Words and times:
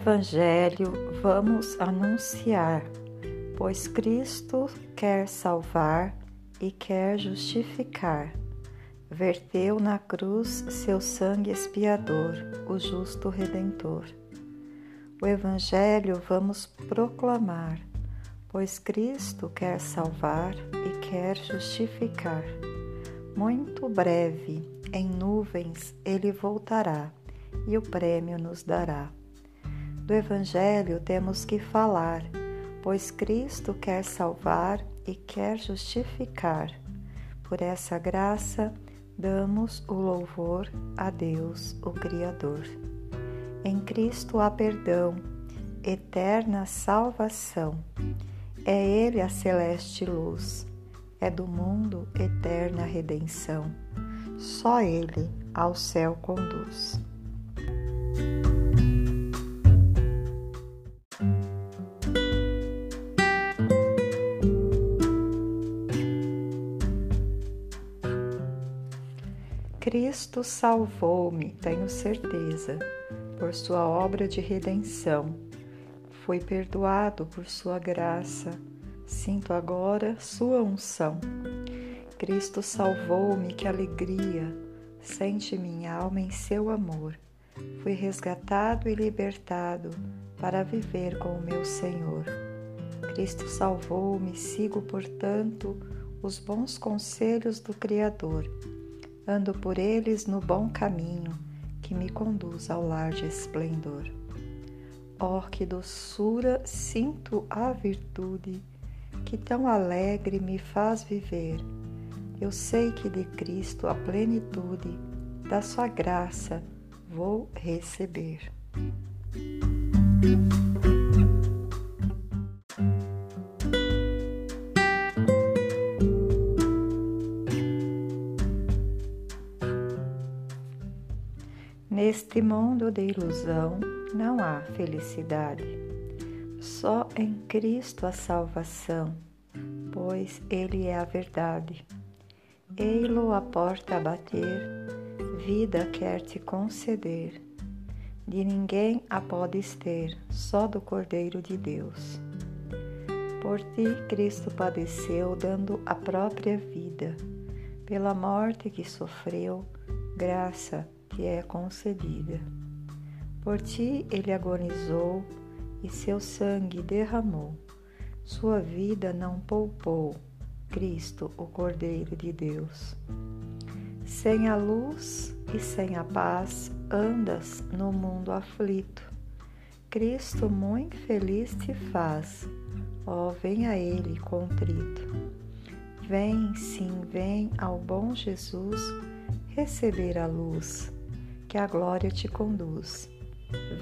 Evangelho 0.00 0.94
vamos 1.20 1.78
anunciar, 1.78 2.82
pois 3.54 3.86
Cristo 3.86 4.64
quer 4.96 5.28
salvar 5.28 6.16
e 6.58 6.70
quer 6.70 7.18
justificar. 7.18 8.32
Verteu 9.10 9.78
na 9.78 9.98
cruz 9.98 10.64
seu 10.70 11.02
sangue 11.02 11.50
expiador, 11.50 12.32
o 12.66 12.78
justo 12.78 13.28
redentor. 13.28 14.06
O 15.20 15.26
Evangelho 15.26 16.22
vamos 16.26 16.64
proclamar, 16.64 17.78
pois 18.48 18.78
Cristo 18.78 19.50
quer 19.50 19.78
salvar 19.78 20.54
e 20.54 20.98
quer 21.10 21.36
justificar. 21.36 22.44
Muito 23.36 23.86
breve, 23.86 24.66
em 24.94 25.10
nuvens, 25.10 25.94
ele 26.06 26.32
voltará 26.32 27.12
e 27.68 27.76
o 27.76 27.82
prêmio 27.82 28.38
nos 28.38 28.62
dará. 28.62 29.12
Do 30.10 30.14
Evangelho 30.14 30.98
temos 30.98 31.44
que 31.44 31.60
falar, 31.60 32.24
pois 32.82 33.12
Cristo 33.12 33.72
quer 33.72 34.02
salvar 34.02 34.84
e 35.06 35.14
quer 35.14 35.56
justificar. 35.56 36.68
Por 37.44 37.62
essa 37.62 37.96
graça, 37.96 38.74
damos 39.16 39.84
o 39.86 39.94
louvor 39.94 40.68
a 40.96 41.10
Deus, 41.10 41.76
o 41.80 41.92
Criador. 41.92 42.62
Em 43.64 43.78
Cristo 43.78 44.40
há 44.40 44.50
perdão, 44.50 45.14
eterna 45.80 46.66
salvação. 46.66 47.78
É 48.64 48.84
Ele 48.84 49.20
a 49.20 49.28
celeste 49.28 50.04
luz, 50.04 50.66
é 51.20 51.30
do 51.30 51.46
mundo 51.46 52.08
eterna 52.18 52.82
redenção. 52.82 53.72
Só 54.36 54.80
Ele 54.80 55.30
ao 55.54 55.76
céu 55.76 56.18
conduz. 56.20 57.00
Cristo 70.20 70.44
salvou-me, 70.44 71.52
tenho 71.62 71.88
certeza, 71.88 72.78
por 73.38 73.54
sua 73.54 73.88
obra 73.88 74.28
de 74.28 74.38
redenção. 74.38 75.34
Fui 76.10 76.38
perdoado 76.38 77.24
por 77.24 77.46
sua 77.46 77.78
graça, 77.78 78.50
sinto 79.06 79.54
agora 79.54 80.20
sua 80.20 80.62
unção. 80.62 81.18
Cristo 82.18 82.62
salvou-me, 82.62 83.54
que 83.54 83.66
alegria, 83.66 84.54
sente 85.00 85.56
minha 85.56 85.94
alma 85.94 86.20
em 86.20 86.30
seu 86.30 86.68
amor. 86.68 87.18
Fui 87.82 87.92
resgatado 87.92 88.90
e 88.90 88.94
libertado 88.94 89.88
para 90.38 90.62
viver 90.62 91.18
com 91.18 91.30
o 91.30 91.42
meu 91.42 91.64
Senhor. 91.64 92.26
Cristo 93.14 93.48
salvou-me, 93.48 94.36
sigo, 94.36 94.82
portanto, 94.82 95.80
os 96.22 96.38
bons 96.38 96.76
conselhos 96.76 97.58
do 97.58 97.72
Criador 97.72 98.44
ando 99.30 99.54
por 99.54 99.78
eles 99.78 100.26
no 100.26 100.40
bom 100.40 100.68
caminho 100.68 101.38
que 101.80 101.94
me 101.94 102.08
conduz 102.08 102.68
ao 102.68 102.86
lar 102.86 103.12
de 103.12 103.26
esplendor. 103.26 104.10
Oh, 105.20 105.42
que 105.48 105.64
doçura 105.64 106.60
sinto 106.64 107.46
a 107.48 107.70
virtude 107.72 108.60
que 109.24 109.36
tão 109.36 109.68
alegre 109.68 110.40
me 110.40 110.58
faz 110.58 111.04
viver. 111.04 111.60
Eu 112.40 112.50
sei 112.50 112.90
que 112.90 113.08
de 113.08 113.24
Cristo 113.24 113.86
a 113.86 113.94
plenitude 113.94 114.98
da 115.48 115.62
sua 115.62 115.86
graça 115.86 116.62
vou 117.08 117.48
receber. 117.54 118.50
Neste 132.10 132.42
mundo 132.42 132.90
de 132.90 133.02
ilusão 133.02 133.78
não 134.12 134.40
há 134.40 134.62
felicidade. 134.74 135.78
Só 136.60 137.08
em 137.16 137.34
Cristo 137.46 138.04
a 138.04 138.10
salvação, 138.10 139.14
pois 139.92 140.42
Ele 140.50 140.88
é 140.88 140.98
a 140.98 141.04
verdade. 141.04 141.86
Ei-lo 142.76 143.32
a 143.32 143.40
porta 143.40 143.96
a 143.96 144.00
bater, 144.00 144.88
vida 145.46 145.86
quer 145.86 146.20
te 146.20 146.40
conceder. 146.40 147.40
De 148.26 148.44
ninguém 148.44 149.04
a 149.08 149.20
podes 149.20 149.76
ter, 149.76 150.18
só 150.28 150.66
do 150.66 150.80
Cordeiro 150.80 151.40
de 151.40 151.56
Deus. 151.56 152.20
Por 153.40 153.60
ti 153.60 153.84
Cristo 154.08 154.50
padeceu, 154.50 155.36
dando 155.36 155.80
a 155.86 155.94
própria 155.94 156.58
vida. 156.58 157.16
Pela 157.86 158.12
morte 158.14 158.68
que 158.68 158.82
sofreu, 158.82 159.64
graça 160.16 160.88
que 161.10 161.26
é 161.26 161.42
concedida. 161.42 162.40
Por 163.42 163.60
ti 163.60 164.06
ele 164.10 164.32
agonizou 164.32 165.24
e 165.82 165.88
seu 165.90 166.20
sangue 166.20 166.82
derramou. 166.82 167.54
Sua 168.24 168.60
vida 168.60 169.12
não 169.12 169.40
poupou, 169.40 170.14
Cristo, 170.68 171.30
o 171.36 171.46
Cordeiro 171.46 172.14
de 172.16 172.32
Deus. 172.32 172.94
Sem 174.04 174.48
a 174.48 174.56
luz 174.56 175.34
e 175.54 175.58
sem 175.58 175.96
a 175.96 176.04
paz 176.04 176.70
andas 176.90 177.64
no 177.72 177.92
mundo 177.92 178.30
aflito. 178.30 179.02
Cristo 179.88 180.48
muito 180.48 180.96
feliz 180.96 181.56
te 181.56 181.74
faz, 181.74 182.48
ó, 183.06 183.30
oh, 183.30 183.32
vem 183.32 183.66
a 183.66 183.76
Ele 183.76 184.18
contrito. 184.20 185.02
Vem, 186.02 186.54
sim, 186.54 187.00
vem 187.10 187.50
ao 187.58 187.78
bom 187.78 188.14
Jesus 188.14 188.80
receber 189.48 190.18
a 190.18 190.26
luz 190.26 190.92
que 191.50 191.58
a 191.58 191.66
glória 191.66 192.12
te 192.12 192.28
conduz. 192.28 193.10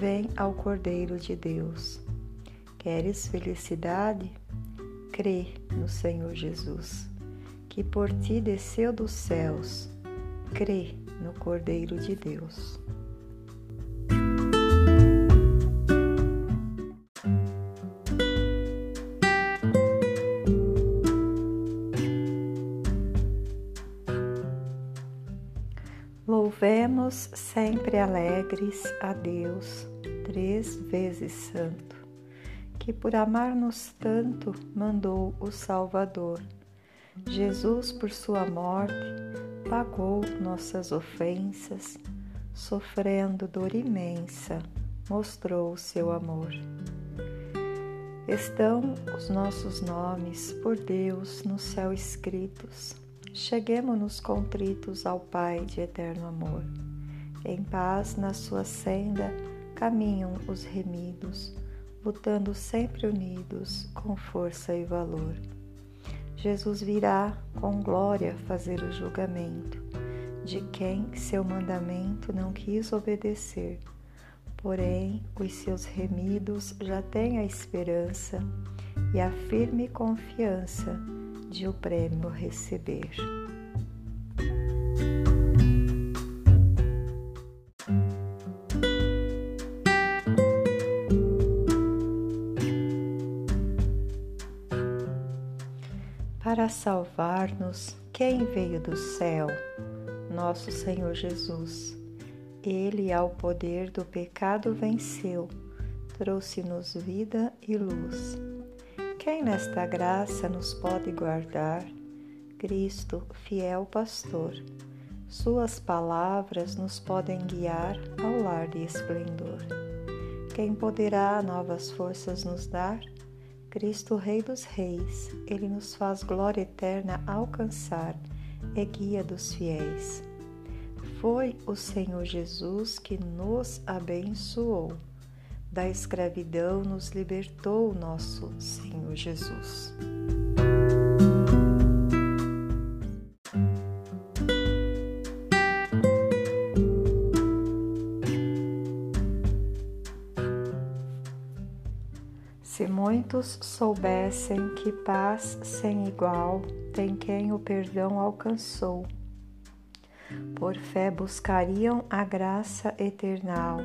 Vem 0.00 0.30
ao 0.38 0.54
Cordeiro 0.54 1.18
de 1.18 1.36
Deus. 1.36 2.00
Queres 2.78 3.28
felicidade? 3.28 4.32
Crê 5.12 5.48
no 5.76 5.86
Senhor 5.86 6.34
Jesus, 6.34 7.06
que 7.68 7.84
por 7.84 8.10
ti 8.10 8.40
desceu 8.40 8.90
dos 8.90 9.10
céus. 9.10 9.90
Crê 10.54 10.94
no 11.22 11.34
Cordeiro 11.34 11.98
de 11.98 12.16
Deus. 12.16 12.80
Louvemos 26.60 27.30
sempre 27.34 28.00
alegres 28.00 28.82
a 29.00 29.12
Deus, 29.12 29.86
três 30.24 30.74
vezes 30.74 31.30
Santo, 31.30 31.94
que 32.80 32.92
por 32.92 33.14
amar-nos 33.14 33.94
tanto 33.96 34.52
mandou 34.74 35.32
o 35.38 35.52
Salvador. 35.52 36.42
Jesus, 37.28 37.92
por 37.92 38.10
sua 38.10 38.44
morte, 38.44 38.92
pagou 39.70 40.22
nossas 40.40 40.90
ofensas, 40.90 41.96
sofrendo 42.52 43.46
dor 43.46 43.72
imensa, 43.72 44.58
mostrou 45.08 45.74
o 45.74 45.78
seu 45.78 46.10
amor. 46.10 46.50
Estão 48.26 48.94
os 49.16 49.30
nossos 49.30 49.80
nomes 49.80 50.54
por 50.54 50.76
Deus 50.76 51.44
no 51.44 51.56
céu 51.56 51.92
escritos 51.92 52.96
Cheguemos-nos 53.38 54.18
contritos 54.18 55.06
ao 55.06 55.20
Pai 55.20 55.64
de 55.64 55.80
eterno 55.80 56.26
amor. 56.26 56.64
Em 57.44 57.62
paz, 57.62 58.16
na 58.16 58.34
sua 58.34 58.64
senda, 58.64 59.32
caminham 59.76 60.32
os 60.48 60.64
remidos, 60.64 61.54
lutando 62.04 62.52
sempre 62.52 63.06
unidos, 63.06 63.88
com 63.94 64.16
força 64.16 64.74
e 64.74 64.84
valor. 64.84 65.36
Jesus 66.36 66.82
virá 66.82 67.38
com 67.60 67.80
glória 67.80 68.34
fazer 68.48 68.82
o 68.82 68.90
julgamento 68.90 69.80
de 70.44 70.60
quem 70.72 71.14
seu 71.14 71.44
mandamento 71.44 72.32
não 72.32 72.52
quis 72.52 72.92
obedecer. 72.92 73.78
Porém, 74.56 75.22
os 75.38 75.52
seus 75.52 75.84
remidos 75.84 76.74
já 76.80 77.02
têm 77.02 77.38
a 77.38 77.44
esperança 77.44 78.40
e 79.14 79.20
a 79.20 79.30
firme 79.48 79.86
confiança 79.86 80.98
de 81.48 81.66
o 81.66 81.72
prêmio 81.72 82.28
receber. 82.28 83.10
Para 96.48 96.68
salvar-nos, 96.68 97.94
quem 98.12 98.44
veio 98.44 98.80
do 98.80 98.96
céu? 98.96 99.48
Nosso 100.34 100.72
Senhor 100.72 101.14
Jesus. 101.14 101.96
Ele, 102.62 103.12
ao 103.12 103.30
poder 103.30 103.90
do 103.90 104.04
pecado, 104.04 104.74
venceu, 104.74 105.48
trouxe-nos 106.16 106.94
vida 106.94 107.52
e 107.62 107.76
luz. 107.76 108.47
Quem 109.28 109.42
nesta 109.42 109.84
graça 109.84 110.48
nos 110.48 110.72
pode 110.72 111.12
guardar? 111.12 111.84
Cristo, 112.58 113.26
fiel 113.44 113.84
pastor. 113.84 114.54
Suas 115.28 115.78
palavras 115.78 116.76
nos 116.76 116.98
podem 116.98 117.38
guiar 117.40 117.94
ao 118.24 118.42
lar 118.42 118.68
de 118.68 118.82
esplendor. 118.82 119.58
Quem 120.54 120.74
poderá 120.74 121.42
novas 121.42 121.90
forças 121.90 122.42
nos 122.42 122.66
dar? 122.66 123.00
Cristo, 123.68 124.16
Rei 124.16 124.40
dos 124.40 124.64
Reis, 124.64 125.28
Ele 125.46 125.68
nos 125.68 125.94
faz 125.94 126.22
glória 126.22 126.62
eterna 126.62 127.22
alcançar, 127.26 128.16
é 128.74 128.84
guia 128.86 129.22
dos 129.22 129.52
fiéis. 129.52 130.22
Foi 131.20 131.54
o 131.66 131.76
Senhor 131.76 132.24
Jesus 132.24 132.98
que 132.98 133.18
nos 133.22 133.82
abençoou. 133.86 134.96
Da 135.70 135.88
escravidão 135.88 136.82
nos 136.82 137.10
libertou 137.10 137.94
nosso 137.94 138.52
Senhor 138.58 139.14
Jesus. 139.14 139.94
Se 152.78 152.86
muitos 152.86 153.58
soubessem 153.60 154.72
que 154.76 154.92
paz 154.92 155.58
sem 155.64 156.06
igual 156.06 156.62
tem 156.92 157.16
quem 157.16 157.52
o 157.52 157.58
perdão 157.58 158.20
alcançou, 158.20 159.04
por 160.54 160.76
fé 160.76 161.10
buscariam 161.10 162.04
a 162.08 162.22
graça 162.22 162.94
eternal, 162.96 163.78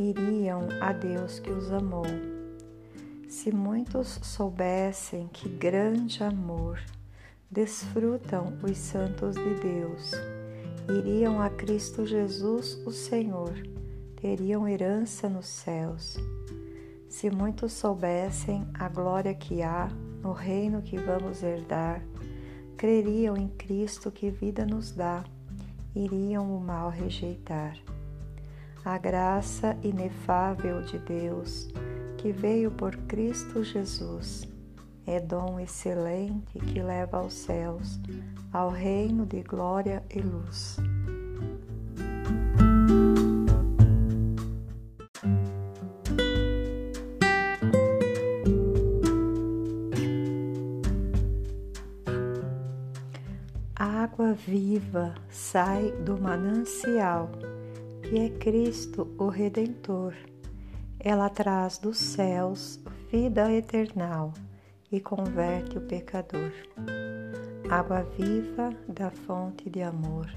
iriam 0.00 0.66
a 0.80 0.92
Deus 0.92 1.38
que 1.38 1.50
os 1.50 1.70
amou. 1.70 2.06
Se 3.28 3.52
muitos 3.52 4.18
soubessem 4.22 5.28
que 5.28 5.48
grande 5.48 6.24
amor 6.24 6.80
desfrutam 7.50 8.56
os 8.62 8.78
santos 8.78 9.36
de 9.36 9.54
Deus, 9.56 10.12
iriam 10.88 11.40
a 11.40 11.50
Cristo 11.50 12.06
Jesus, 12.06 12.80
o 12.86 12.90
Senhor, 12.90 13.52
teriam 14.16 14.66
herança 14.66 15.28
nos 15.28 15.46
céus. 15.46 16.16
Se 17.08 17.30
muitos 17.30 17.72
soubessem 17.72 18.66
a 18.72 18.88
glória 18.88 19.34
que 19.34 19.62
há 19.62 19.88
no 20.22 20.32
reino 20.32 20.80
que 20.80 20.96
vamos 20.96 21.42
herdar, 21.42 22.02
creriam 22.76 23.36
em 23.36 23.48
Cristo 23.48 24.10
que 24.10 24.30
vida 24.30 24.64
nos 24.64 24.92
dá, 24.92 25.24
iriam 25.94 26.56
o 26.56 26.60
mal 26.60 26.88
rejeitar. 26.88 27.76
A 28.84 28.96
graça 28.98 29.76
inefável 29.82 30.82
de 30.82 30.98
Deus, 30.98 31.68
que 32.16 32.32
veio 32.32 32.70
por 32.70 32.96
Cristo 32.96 33.62
Jesus, 33.62 34.48
é 35.06 35.20
dom 35.20 35.60
excelente 35.60 36.58
que 36.58 36.80
leva 36.80 37.18
aos 37.18 37.34
céus, 37.34 38.00
ao 38.52 38.70
reino 38.70 39.26
de 39.26 39.42
glória 39.42 40.02
e 40.14 40.20
luz. 40.20 40.78
água 54.20 54.34
viva 54.34 55.14
sai 55.30 55.90
do 56.04 56.20
manancial, 56.20 57.30
que 58.10 58.18
é 58.18 58.28
Cristo 58.28 59.06
o 59.16 59.28
Redentor. 59.28 60.14
Ela 60.98 61.28
traz 61.28 61.78
dos 61.78 61.96
céus 61.96 62.80
vida 63.08 63.52
eternal 63.52 64.34
e 64.90 65.00
converte 65.00 65.78
o 65.78 65.80
pecador. 65.80 66.50
Água 67.70 68.02
viva 68.18 68.74
da 68.88 69.12
fonte 69.12 69.70
de 69.70 69.80
amor, 69.80 70.28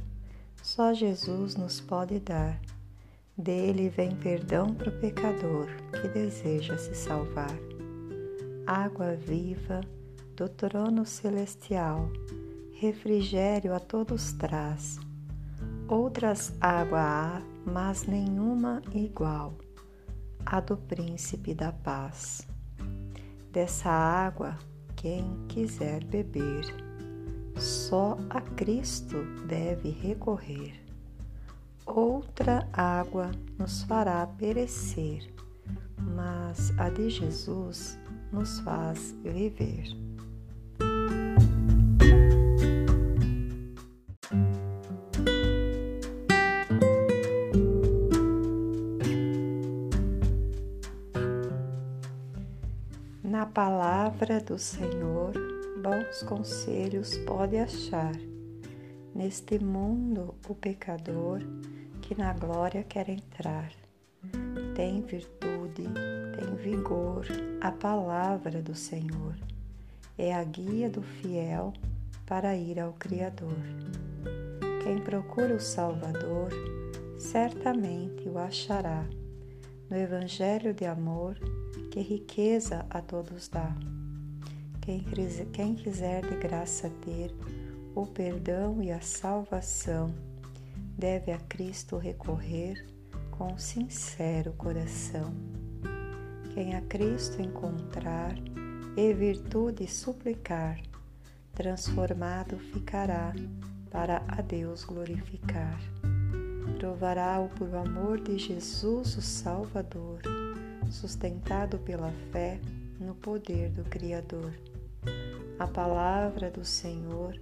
só 0.62 0.94
Jesus 0.94 1.56
nos 1.56 1.82
pode 1.82 2.20
dar. 2.20 2.62
Dele 3.36 3.90
vem 3.90 4.16
perdão 4.18 4.72
para 4.76 4.90
o 4.90 5.00
pecador 5.00 5.66
que 6.00 6.08
deseja 6.10 6.78
se 6.78 6.94
salvar. 6.94 7.58
Água 8.68 9.16
viva 9.16 9.82
do 10.36 10.48
trono 10.48 11.08
celestial 11.08 12.08
refrigério 12.76 13.74
a 13.74 13.80
todos 13.80 14.32
traz. 14.34 15.00
Outras 15.88 16.54
água 16.62 17.00
há, 17.00 17.53
mas 17.66 18.06
nenhuma 18.06 18.82
igual, 18.94 19.58
a 20.46 20.60
do 20.60 20.78
príncipe 20.78 21.54
da 21.54 21.72
paz. 21.72 22.48
Dessa 23.52 23.90
água, 23.90 24.58
quem 24.96 25.46
quiser 25.48 26.04
beber, 26.04 26.66
só 27.58 28.18
a 28.30 28.42
Cristo 28.42 29.24
deve 29.48 29.90
recorrer. 29.90 30.82
Outra 31.86 32.68
água 32.72 33.32
nos 33.60 33.84
fará 33.84 34.26
perecer, 34.26 35.34
mas 35.98 36.72
a 36.80 36.90
de 36.90 37.10
Jesus 37.10 38.00
nos 38.32 38.60
faz 38.62 39.16
viver. 39.24 40.13
Na 53.34 53.48
palavra 53.48 54.40
do 54.40 54.60
Senhor, 54.60 55.34
bons 55.82 56.22
conselhos 56.22 57.18
pode 57.18 57.58
achar. 57.58 58.14
Neste 59.16 59.58
mundo, 59.58 60.36
o 60.48 60.54
pecador 60.54 61.40
que 62.00 62.14
na 62.14 62.32
glória 62.34 62.84
quer 62.84 63.10
entrar. 63.10 63.72
Tem 64.76 65.02
virtude, 65.02 65.82
tem 66.38 66.56
vigor, 66.58 67.26
a 67.60 67.72
palavra 67.72 68.62
do 68.62 68.76
Senhor. 68.76 69.36
É 70.16 70.32
a 70.32 70.44
guia 70.44 70.88
do 70.88 71.02
fiel 71.02 71.74
para 72.28 72.56
ir 72.56 72.80
ao 72.80 72.94
Criador. 72.94 73.58
Quem 74.84 75.00
procura 75.00 75.56
o 75.56 75.60
Salvador, 75.60 76.52
certamente 77.18 78.30
o 78.30 78.38
achará. 78.38 79.04
No 79.90 79.98
Evangelho 79.98 80.72
de 80.72 80.86
amor, 80.86 81.36
que 81.92 82.02
riqueza 82.02 82.86
a 82.90 83.02
todos 83.02 83.48
dá. 83.48 83.76
Quem, 84.82 85.76
quiser 85.76 86.26
de 86.26 86.36
graça 86.36 86.90
ter 87.06 87.34
o 87.96 88.06
perdão 88.06 88.84
e 88.84 88.92
a 88.92 89.00
salvação, 89.00 90.14
deve 90.98 91.32
a 91.32 91.38
Cristo 91.38 91.98
recorrer 91.98 92.86
com 93.32 93.58
sincero 93.58 94.52
coração. 94.54 95.34
Quem 96.54 96.76
a 96.76 96.82
Cristo 96.82 97.42
encontrar 97.42 98.36
e 98.98 99.14
virtude 99.14 99.88
suplicar, 99.88 100.82
transformado 101.54 102.58
ficará 102.58 103.34
para 103.90 104.24
a 104.28 104.42
Deus 104.42 104.84
glorificar. 104.84 105.80
Provará-o 106.78 107.48
por 107.50 107.74
amor 107.76 108.20
de 108.20 108.38
Jesus 108.38 109.16
o 109.16 109.22
Salvador 109.22 110.43
sustentado 110.90 111.78
pela 111.80 112.12
fé 112.32 112.60
no 113.00 113.16
poder 113.16 113.70
do 113.72 113.84
Criador. 113.84 114.54
A 115.60 115.68
palavra 115.68 116.50
do 116.50 116.66
Senhor 116.66 117.40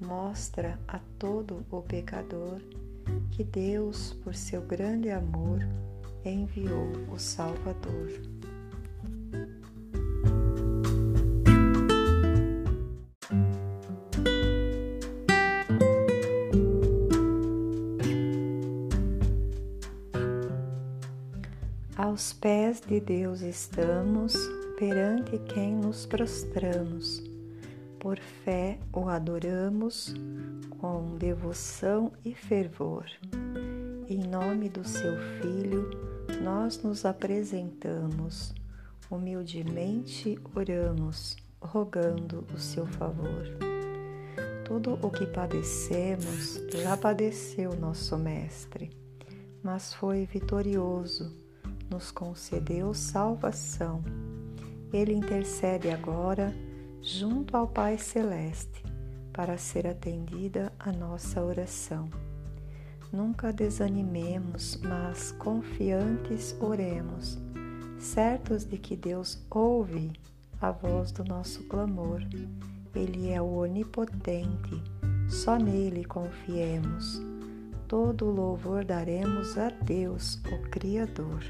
mostra 0.00 0.78
a 0.88 0.98
todo 1.18 1.64
o 1.70 1.82
pecador 1.82 2.60
que 3.30 3.44
Deus, 3.44 4.14
por 4.24 4.34
seu 4.34 4.62
grande 4.62 5.10
amor, 5.10 5.60
enviou 6.24 6.90
o 7.12 7.18
Salvador. 7.18 8.33
Aos 21.96 22.32
pés 22.32 22.80
de 22.80 22.98
Deus 22.98 23.40
estamos, 23.40 24.34
perante 24.76 25.38
quem 25.38 25.76
nos 25.76 26.04
prostramos. 26.06 27.22
Por 28.00 28.18
fé 28.18 28.80
o 28.92 29.08
adoramos, 29.08 30.12
com 30.80 31.16
devoção 31.16 32.10
e 32.24 32.34
fervor. 32.34 33.06
Em 34.08 34.26
nome 34.26 34.68
do 34.68 34.82
seu 34.82 35.16
Filho, 35.40 35.88
nós 36.42 36.82
nos 36.82 37.04
apresentamos, 37.04 38.52
humildemente 39.08 40.36
oramos, 40.52 41.36
rogando 41.60 42.44
o 42.52 42.58
seu 42.58 42.86
favor. 42.86 43.44
Tudo 44.64 44.98
o 45.00 45.10
que 45.12 45.26
padecemos 45.26 46.60
já 46.72 46.96
padeceu 46.96 47.76
nosso 47.76 48.18
Mestre, 48.18 48.90
mas 49.62 49.94
foi 49.94 50.26
vitorioso 50.26 51.43
nos 51.94 52.10
concedeu 52.10 52.92
salvação. 52.92 54.02
Ele 54.92 55.12
intercede 55.12 55.90
agora 55.90 56.52
junto 57.00 57.56
ao 57.56 57.68
Pai 57.68 57.98
Celeste 57.98 58.82
para 59.32 59.56
ser 59.56 59.86
atendida 59.86 60.72
a 60.76 60.90
nossa 60.90 61.40
oração. 61.40 62.08
Nunca 63.12 63.52
desanimemos, 63.52 64.76
mas 64.82 65.30
confiantes 65.30 66.56
oremos, 66.60 67.38
certos 68.00 68.64
de 68.64 68.76
que 68.76 68.96
Deus 68.96 69.40
ouve 69.48 70.12
a 70.60 70.72
voz 70.72 71.12
do 71.12 71.24
nosso 71.24 71.62
clamor. 71.68 72.22
Ele 72.92 73.30
é 73.30 73.40
o 73.40 73.58
onipotente, 73.58 74.82
só 75.28 75.56
nele 75.56 76.04
confiemos. 76.04 77.22
Todo 77.86 78.30
louvor 78.32 78.84
daremos 78.84 79.56
a 79.56 79.68
Deus, 79.68 80.40
o 80.46 80.70
Criador. 80.70 81.44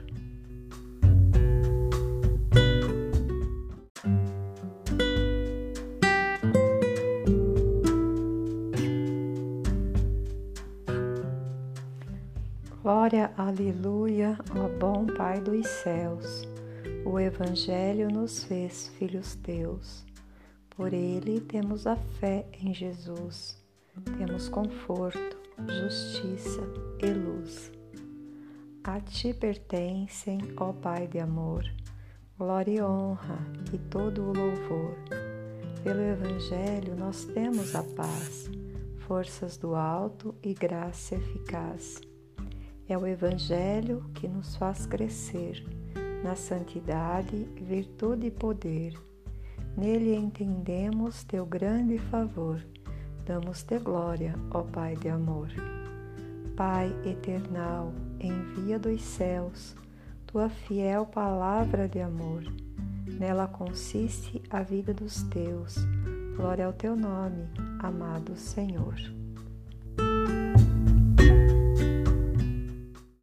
Glória, 12.84 13.32
aleluia, 13.38 14.38
ó 14.54 14.68
bom 14.78 15.06
Pai 15.06 15.40
dos 15.40 15.66
céus. 15.66 16.46
O 17.06 17.18
Evangelho 17.18 18.10
nos 18.10 18.44
fez 18.44 18.88
filhos 18.98 19.34
teus. 19.36 20.04
Por 20.68 20.92
ele 20.92 21.40
temos 21.40 21.86
a 21.86 21.96
fé 21.96 22.44
em 22.52 22.74
Jesus. 22.74 23.58
Temos 24.18 24.50
conforto, 24.50 25.38
justiça 25.66 26.60
e 27.02 27.06
luz. 27.06 27.72
A 28.84 29.00
ti 29.00 29.32
pertencem, 29.32 30.40
ó 30.58 30.70
Pai 30.74 31.06
de 31.06 31.20
amor, 31.20 31.64
glória 32.36 32.70
e 32.70 32.82
honra 32.82 33.38
e 33.72 33.78
todo 33.78 34.24
o 34.24 34.36
louvor. 34.36 34.94
Pelo 35.82 36.02
Evangelho 36.02 36.94
nós 36.94 37.24
temos 37.24 37.74
a 37.74 37.82
paz, 37.82 38.50
forças 39.08 39.56
do 39.56 39.74
alto 39.74 40.34
e 40.42 40.52
graça 40.52 41.14
eficaz. 41.14 41.98
É 42.88 42.98
o 42.98 43.06
Evangelho 43.06 44.04
que 44.14 44.28
nos 44.28 44.56
faz 44.56 44.86
crescer 44.86 45.64
na 46.22 46.36
santidade, 46.36 47.48
virtude 47.56 48.26
e 48.26 48.30
poder. 48.30 48.94
Nele 49.76 50.14
entendemos 50.14 51.24
teu 51.24 51.44
grande 51.44 51.98
favor. 51.98 52.64
Damos-te 53.26 53.78
glória, 53.78 54.34
ó 54.50 54.62
Pai 54.62 54.96
de 54.96 55.08
amor. 55.08 55.48
Pai 56.56 56.94
eternal, 57.04 57.92
envia 58.20 58.78
dos 58.78 59.02
céus 59.02 59.74
tua 60.34 60.48
fiel 60.48 61.06
palavra 61.06 61.88
de 61.88 62.00
amor. 62.00 62.42
Nela 63.06 63.46
consiste 63.46 64.42
a 64.50 64.64
vida 64.64 64.92
dos 64.92 65.22
teus. 65.22 65.76
Glória 66.36 66.66
ao 66.66 66.72
teu 66.72 66.96
nome, 66.96 67.48
amado 67.78 68.36
Senhor. 68.36 68.96